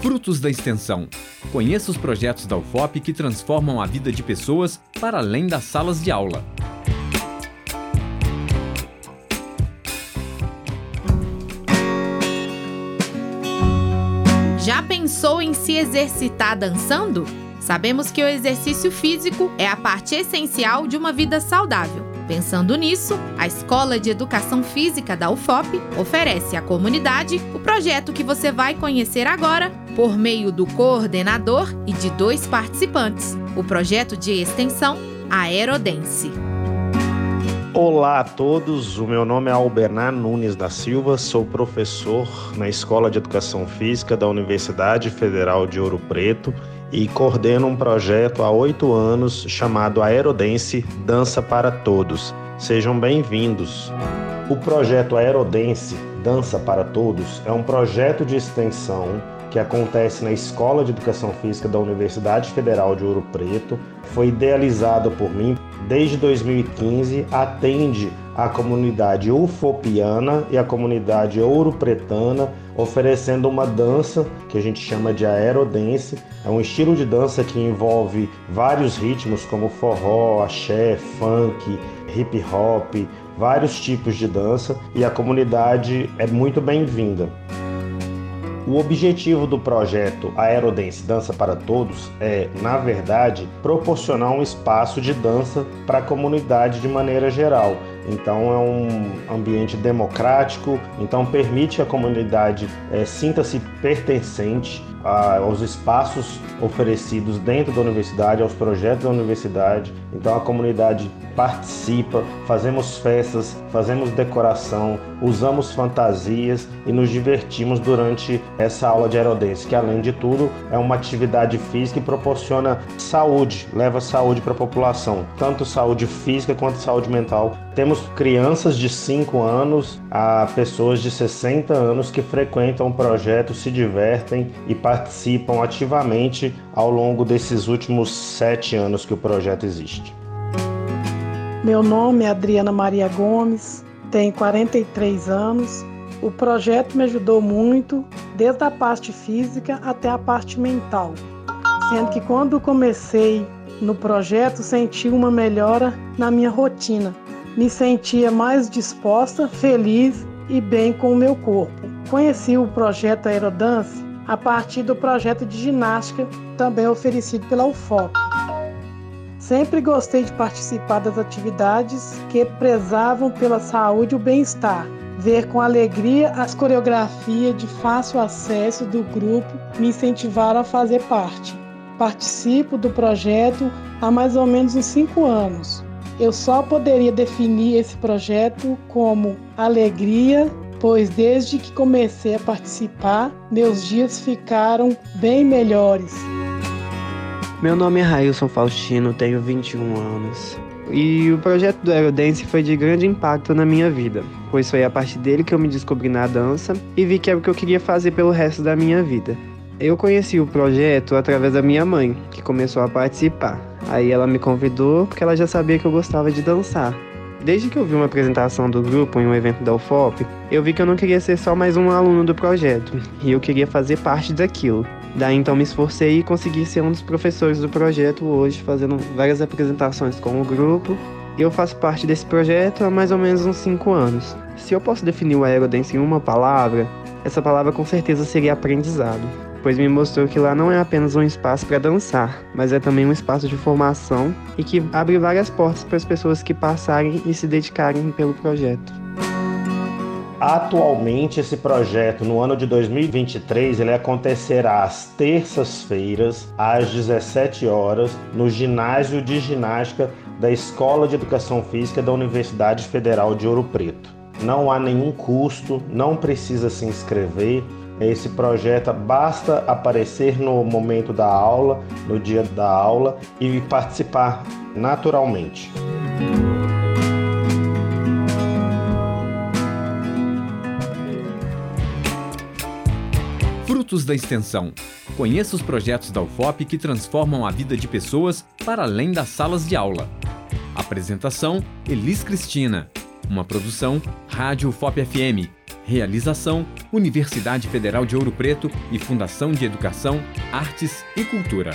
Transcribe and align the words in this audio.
Frutos 0.00 0.38
da 0.38 0.48
Extensão. 0.48 1.08
Conheça 1.50 1.90
os 1.90 1.96
projetos 1.96 2.46
da 2.46 2.56
UFOP 2.56 3.00
que 3.00 3.12
transformam 3.12 3.80
a 3.80 3.86
vida 3.86 4.12
de 4.12 4.22
pessoas 4.22 4.80
para 5.00 5.18
além 5.18 5.46
das 5.48 5.64
salas 5.64 6.02
de 6.02 6.10
aula. 6.10 6.44
Já 14.60 14.82
pensou 14.82 15.42
em 15.42 15.52
se 15.52 15.72
exercitar 15.72 16.56
dançando? 16.56 17.24
Sabemos 17.58 18.10
que 18.12 18.22
o 18.22 18.28
exercício 18.28 18.92
físico 18.92 19.50
é 19.58 19.66
a 19.66 19.76
parte 19.76 20.14
essencial 20.14 20.86
de 20.86 20.96
uma 20.96 21.12
vida 21.12 21.40
saudável. 21.40 22.06
Pensando 22.28 22.76
nisso, 22.76 23.14
a 23.36 23.46
Escola 23.46 23.98
de 23.98 24.10
Educação 24.10 24.62
Física 24.62 25.16
da 25.16 25.30
UFOP 25.30 25.80
oferece 25.98 26.56
à 26.56 26.62
comunidade 26.62 27.40
o 27.54 27.58
projeto 27.58 28.12
que 28.12 28.22
você 28.22 28.52
vai 28.52 28.74
conhecer 28.74 29.26
agora 29.26 29.72
por 29.98 30.16
meio 30.16 30.52
do 30.52 30.64
coordenador 30.64 31.74
e 31.84 31.92
de 31.92 32.08
dois 32.10 32.46
participantes, 32.46 33.36
o 33.56 33.64
projeto 33.64 34.16
de 34.16 34.30
extensão 34.30 34.96
Aerodense. 35.28 36.30
Olá 37.74 38.20
a 38.20 38.24
todos, 38.24 38.96
o 38.98 39.08
meu 39.08 39.24
nome 39.24 39.50
é 39.50 39.52
Albernar 39.52 40.12
Nunes 40.12 40.54
da 40.54 40.70
Silva, 40.70 41.18
sou 41.18 41.44
professor 41.44 42.28
na 42.56 42.68
Escola 42.68 43.10
de 43.10 43.18
Educação 43.18 43.66
Física 43.66 44.16
da 44.16 44.28
Universidade 44.28 45.10
Federal 45.10 45.66
de 45.66 45.80
Ouro 45.80 45.98
Preto 45.98 46.54
e 46.92 47.08
coordeno 47.08 47.66
um 47.66 47.74
projeto 47.74 48.44
há 48.44 48.52
oito 48.52 48.92
anos 48.92 49.46
chamado 49.48 50.00
Aerodense 50.00 50.82
Dança 51.04 51.42
para 51.42 51.72
Todos. 51.72 52.32
Sejam 52.56 53.00
bem-vindos. 53.00 53.92
O 54.48 54.56
projeto 54.56 55.16
Aerodense 55.16 55.96
Dança 56.22 56.56
para 56.56 56.84
Todos 56.84 57.42
é 57.44 57.50
um 57.50 57.64
projeto 57.64 58.24
de 58.24 58.36
extensão 58.36 59.20
que 59.50 59.58
acontece 59.58 60.24
na 60.24 60.32
Escola 60.32 60.84
de 60.84 60.90
Educação 60.92 61.32
Física 61.40 61.68
da 61.68 61.78
Universidade 61.78 62.50
Federal 62.50 62.94
de 62.94 63.04
Ouro 63.04 63.24
Preto. 63.32 63.78
Foi 64.14 64.28
idealizado 64.28 65.10
por 65.12 65.30
mim 65.30 65.56
desde 65.88 66.16
2015, 66.16 67.26
atende 67.30 68.10
a 68.36 68.48
comunidade 68.48 69.32
ufopiana 69.32 70.44
e 70.48 70.56
a 70.56 70.62
comunidade 70.62 71.40
ouro-pretana, 71.40 72.52
oferecendo 72.76 73.48
uma 73.48 73.66
dança 73.66 74.24
que 74.48 74.56
a 74.56 74.60
gente 74.60 74.78
chama 74.78 75.12
de 75.12 75.26
aerodance. 75.26 76.16
É 76.44 76.48
um 76.48 76.60
estilo 76.60 76.94
de 76.94 77.04
dança 77.04 77.42
que 77.42 77.58
envolve 77.58 78.30
vários 78.50 78.96
ritmos 78.96 79.44
como 79.46 79.68
forró, 79.68 80.44
axé, 80.44 80.96
funk, 81.18 81.78
hip 82.14 82.44
hop, 82.52 82.94
vários 83.36 83.80
tipos 83.80 84.14
de 84.14 84.28
dança 84.28 84.76
e 84.94 85.04
a 85.04 85.10
comunidade 85.10 86.08
é 86.16 86.26
muito 86.26 86.60
bem-vinda. 86.60 87.28
O 88.66 88.78
objetivo 88.78 89.46
do 89.46 89.58
projeto 89.58 90.32
Aerodance 90.36 91.02
Dança 91.02 91.32
para 91.32 91.56
Todos 91.56 92.10
é, 92.20 92.48
na 92.60 92.76
verdade, 92.76 93.48
proporcionar 93.62 94.32
um 94.32 94.42
espaço 94.42 95.00
de 95.00 95.14
dança 95.14 95.66
para 95.86 95.98
a 95.98 96.02
comunidade 96.02 96.80
de 96.80 96.88
maneira 96.88 97.30
geral. 97.30 97.76
Então 98.08 98.52
é 98.52 98.58
um 98.58 99.34
ambiente 99.34 99.76
democrático, 99.76 100.78
então 100.98 101.24
permite 101.24 101.80
a 101.80 101.84
comunidade 101.84 102.68
é, 102.92 103.04
sinta-se 103.04 103.60
pertencente 103.80 104.82
aos 105.04 105.60
espaços 105.60 106.40
oferecidos 106.60 107.38
dentro 107.38 107.72
da 107.72 107.80
universidade, 107.80 108.42
aos 108.42 108.52
projetos 108.52 109.04
da 109.04 109.10
universidade. 109.10 109.92
Então 110.12 110.36
a 110.36 110.40
comunidade 110.40 111.10
participa, 111.36 112.24
fazemos 112.46 112.98
festas, 112.98 113.56
fazemos 113.70 114.10
decoração, 114.10 114.98
usamos 115.22 115.72
fantasias 115.72 116.68
e 116.84 116.92
nos 116.92 117.10
divertimos 117.10 117.78
durante 117.78 118.42
essa 118.58 118.88
aula 118.88 119.08
de 119.08 119.16
aerodance, 119.16 119.66
que 119.66 119.74
além 119.74 120.00
de 120.00 120.12
tudo 120.12 120.50
é 120.72 120.78
uma 120.78 120.96
atividade 120.96 121.58
física 121.58 122.00
e 122.00 122.02
proporciona 122.02 122.80
saúde, 122.96 123.68
leva 123.72 124.00
saúde 124.00 124.40
para 124.40 124.52
a 124.52 124.56
população, 124.56 125.24
tanto 125.38 125.64
saúde 125.64 126.06
física 126.06 126.54
quanto 126.54 126.78
saúde 126.78 127.08
mental. 127.08 127.56
Temos 127.74 128.00
crianças 128.16 128.76
de 128.76 128.88
5 128.88 129.40
anos 129.40 130.00
a 130.10 130.48
pessoas 130.56 131.00
de 131.00 131.12
60 131.12 131.72
anos 131.72 132.10
que 132.10 132.20
frequentam 132.20 132.88
o 132.88 132.92
projeto, 132.92 133.54
se 133.54 133.70
divertem 133.70 134.50
e 134.66 134.74
participam 134.74 134.87
ativamente 135.62 136.54
ao 136.74 136.90
longo 136.90 137.24
desses 137.24 137.68
últimos 137.68 138.10
sete 138.10 138.76
anos 138.76 139.04
que 139.04 139.14
o 139.14 139.16
projeto 139.16 139.64
existe. 139.64 140.14
Meu 141.64 141.82
nome 141.82 142.24
é 142.24 142.30
Adriana 142.30 142.72
Maria 142.72 143.08
Gomes, 143.08 143.84
tenho 144.10 144.32
43 144.32 145.28
anos. 145.28 145.84
O 146.22 146.30
projeto 146.30 146.96
me 146.96 147.04
ajudou 147.04 147.40
muito, 147.40 148.04
desde 148.36 148.64
a 148.64 148.70
parte 148.70 149.12
física 149.12 149.80
até 149.84 150.08
a 150.08 150.18
parte 150.18 150.58
mental. 150.58 151.14
Sendo 151.90 152.10
que 152.10 152.20
quando 152.20 152.60
comecei 152.60 153.46
no 153.80 153.94
projeto, 153.94 154.62
senti 154.62 155.08
uma 155.08 155.30
melhora 155.30 155.92
na 156.16 156.30
minha 156.30 156.50
rotina. 156.50 157.14
Me 157.56 157.68
sentia 157.68 158.30
mais 158.30 158.68
disposta, 158.68 159.48
feliz 159.48 160.26
e 160.48 160.60
bem 160.60 160.92
com 160.92 161.12
o 161.12 161.16
meu 161.16 161.36
corpo. 161.36 161.72
Conheci 162.10 162.56
o 162.56 162.66
projeto 162.68 163.26
Aerodance 163.26 164.07
a 164.28 164.36
partir 164.36 164.82
do 164.82 164.94
projeto 164.94 165.46
de 165.46 165.56
ginástica, 165.56 166.28
também 166.56 166.86
oferecido 166.86 167.46
pela 167.48 167.66
UFOP. 167.66 168.12
Sempre 169.38 169.80
gostei 169.80 170.24
de 170.24 170.32
participar 170.34 170.98
das 170.98 171.16
atividades 171.16 172.20
que 172.28 172.44
prezavam 172.44 173.30
pela 173.30 173.58
saúde 173.58 174.14
e 174.14 174.16
o 174.16 174.18
bem-estar. 174.18 174.86
Ver 175.18 175.48
com 175.48 175.60
alegria 175.60 176.30
as 176.32 176.54
coreografias 176.54 177.56
de 177.56 177.66
fácil 177.66 178.20
acesso 178.20 178.84
do 178.84 179.02
grupo 179.04 179.48
me 179.78 179.88
incentivaram 179.88 180.60
a 180.60 180.64
fazer 180.64 181.00
parte. 181.04 181.56
Participo 181.98 182.76
do 182.76 182.90
projeto 182.90 183.72
há 184.02 184.10
mais 184.10 184.36
ou 184.36 184.46
menos 184.46 184.76
uns 184.76 184.84
cinco 184.84 185.24
anos. 185.24 185.82
Eu 186.20 186.32
só 186.32 186.62
poderia 186.62 187.10
definir 187.10 187.78
esse 187.78 187.96
projeto 187.96 188.76
como 188.88 189.36
alegria, 189.56 190.50
pois 190.80 191.08
desde 191.08 191.58
que 191.58 191.72
comecei 191.72 192.34
a 192.34 192.38
participar, 192.38 193.32
meus 193.50 193.86
dias 193.86 194.20
ficaram 194.20 194.96
bem 195.16 195.44
melhores. 195.44 196.14
Meu 197.62 197.74
nome 197.74 198.00
é 198.00 198.02
Railson 198.02 198.48
Faustino, 198.48 199.12
tenho 199.12 199.40
21 199.40 199.96
anos. 199.96 200.58
E 200.90 201.30
o 201.32 201.38
projeto 201.38 201.78
do 201.82 201.92
Aerodance 201.92 202.46
foi 202.46 202.62
de 202.62 202.76
grande 202.76 203.06
impacto 203.06 203.54
na 203.54 203.66
minha 203.66 203.90
vida, 203.90 204.22
pois 204.50 204.70
foi 204.70 204.84
a 204.84 204.90
partir 204.90 205.18
dele 205.18 205.44
que 205.44 205.54
eu 205.54 205.58
me 205.58 205.68
descobri 205.68 206.08
na 206.08 206.26
dança 206.26 206.72
e 206.96 207.04
vi 207.04 207.18
que 207.18 207.28
era 207.28 207.38
o 207.38 207.42
que 207.42 207.50
eu 207.50 207.54
queria 207.54 207.78
fazer 207.78 208.12
pelo 208.12 208.30
resto 208.30 208.62
da 208.62 208.74
minha 208.74 209.02
vida. 209.02 209.36
Eu 209.78 209.96
conheci 209.96 210.40
o 210.40 210.46
projeto 210.46 211.14
através 211.14 211.52
da 211.52 211.62
minha 211.62 211.84
mãe, 211.84 212.16
que 212.30 212.42
começou 212.42 212.82
a 212.82 212.88
participar. 212.88 213.60
Aí 213.88 214.10
ela 214.10 214.26
me 214.26 214.38
convidou 214.38 215.06
porque 215.06 215.22
ela 215.22 215.36
já 215.36 215.46
sabia 215.46 215.78
que 215.78 215.84
eu 215.84 215.92
gostava 215.92 216.30
de 216.30 216.42
dançar. 216.42 216.96
Desde 217.44 217.68
que 217.68 217.78
eu 217.78 217.84
vi 217.84 217.94
uma 217.94 218.06
apresentação 218.06 218.68
do 218.68 218.82
grupo 218.82 219.20
em 219.20 219.26
um 219.26 219.34
evento 219.34 219.62
da 219.62 219.72
UFOP, 219.74 220.26
eu 220.50 220.62
vi 220.62 220.72
que 220.72 220.82
eu 220.82 220.86
não 220.86 220.96
queria 220.96 221.20
ser 221.20 221.36
só 221.36 221.54
mais 221.54 221.76
um 221.76 221.90
aluno 221.90 222.24
do 222.24 222.34
projeto, 222.34 223.00
e 223.22 223.30
eu 223.30 223.38
queria 223.38 223.66
fazer 223.66 223.96
parte 223.98 224.32
daquilo. 224.32 224.84
Daí 225.14 225.36
então 225.36 225.54
me 225.54 225.62
esforcei 225.62 226.18
e 226.18 226.22
consegui 226.22 226.66
ser 226.66 226.82
um 226.82 226.90
dos 226.90 227.00
professores 227.00 227.60
do 227.60 227.68
projeto 227.68 228.24
hoje, 228.24 228.60
fazendo 228.62 228.98
várias 229.14 229.40
apresentações 229.40 230.18
com 230.18 230.40
o 230.40 230.44
grupo. 230.44 230.96
Eu 231.38 231.50
faço 231.50 231.76
parte 231.76 232.06
desse 232.06 232.26
projeto 232.26 232.82
há 232.82 232.90
mais 232.90 233.12
ou 233.12 233.18
menos 233.18 233.46
uns 233.46 233.56
5 233.56 233.90
anos. 233.92 234.36
Se 234.56 234.74
eu 234.74 234.80
posso 234.80 235.04
definir 235.04 235.36
o 235.36 235.44
Aerodance 235.44 235.96
em 235.96 236.00
uma 236.00 236.18
palavra, 236.18 236.88
essa 237.24 237.40
palavra 237.40 237.70
com 237.70 237.84
certeza 237.86 238.24
seria 238.24 238.52
aprendizado, 238.52 239.22
pois 239.62 239.78
me 239.78 239.88
mostrou 239.88 240.26
que 240.26 240.38
lá 240.38 240.54
não 240.54 240.70
é 240.70 240.78
apenas 240.78 241.16
um 241.16 241.22
espaço 241.22 241.66
para 241.66 241.78
dançar, 241.78 242.42
mas 242.54 242.72
é 242.72 242.80
também 242.80 243.06
um 243.06 243.12
espaço 243.12 243.48
de 243.48 243.56
formação 243.56 244.34
e 244.56 244.64
que 244.64 244.82
abre 244.92 245.18
várias 245.18 245.50
portas 245.50 245.84
para 245.84 245.96
as 245.96 246.04
pessoas 246.04 246.42
que 246.42 246.54
passarem 246.54 247.22
e 247.24 247.34
se 247.34 247.46
dedicarem 247.46 248.10
pelo 248.12 248.34
projeto. 248.34 248.92
Atualmente, 250.40 251.40
esse 251.40 251.56
projeto, 251.56 252.24
no 252.24 252.40
ano 252.40 252.56
de 252.56 252.64
2023, 252.64 253.80
ele 253.80 253.92
acontecerá 253.92 254.84
às 254.84 255.06
terças-feiras, 255.16 256.52
às 256.56 256.90
17 256.90 257.66
horas, 257.66 258.16
no 258.32 258.48
ginásio 258.48 259.20
de 259.20 259.40
ginástica 259.40 260.10
da 260.38 260.48
Escola 260.48 261.08
de 261.08 261.16
Educação 261.16 261.60
Física 261.60 262.00
da 262.00 262.12
Universidade 262.12 262.84
Federal 262.84 263.34
de 263.34 263.48
Ouro 263.48 263.64
Preto. 263.64 264.17
Não 264.42 264.70
há 264.70 264.78
nenhum 264.78 265.12
custo, 265.12 265.82
não 265.90 266.16
precisa 266.16 266.70
se 266.70 266.84
inscrever. 266.84 267.62
Esse 268.00 268.28
projeto 268.28 268.92
basta 268.92 269.64
aparecer 269.66 270.38
no 270.38 270.64
momento 270.64 271.12
da 271.12 271.26
aula, 271.26 271.82
no 272.06 272.18
dia 272.20 272.44
da 272.44 272.68
aula 272.68 273.18
e 273.40 273.60
participar 273.62 274.44
naturalmente. 274.76 275.70
Frutos 283.66 284.04
da 284.04 284.14
Extensão. 284.14 284.72
Conheça 285.16 285.56
os 285.56 285.62
projetos 285.62 286.12
da 286.12 286.22
UFOP 286.22 286.64
que 286.64 286.78
transformam 286.78 287.44
a 287.44 287.50
vida 287.50 287.76
de 287.76 287.88
pessoas 287.88 288.44
para 288.64 288.84
além 288.84 289.10
das 289.10 289.28
salas 289.30 289.68
de 289.68 289.74
aula. 289.74 290.08
Apresentação: 290.76 291.60
Elis 291.88 292.22
Cristina. 292.22 292.88
Uma 293.28 293.44
produção 293.44 294.00
Rádio 294.26 294.70
UFOP 294.70 295.04
FM. 295.04 295.50
Realização: 295.84 296.66
Universidade 296.92 297.68
Federal 297.68 298.06
de 298.06 298.16
Ouro 298.16 298.32
Preto 298.32 298.70
e 298.90 298.98
Fundação 298.98 299.52
de 299.52 299.64
Educação, 299.64 300.22
Artes 300.52 301.04
e 301.16 301.24
Cultura. 301.24 301.70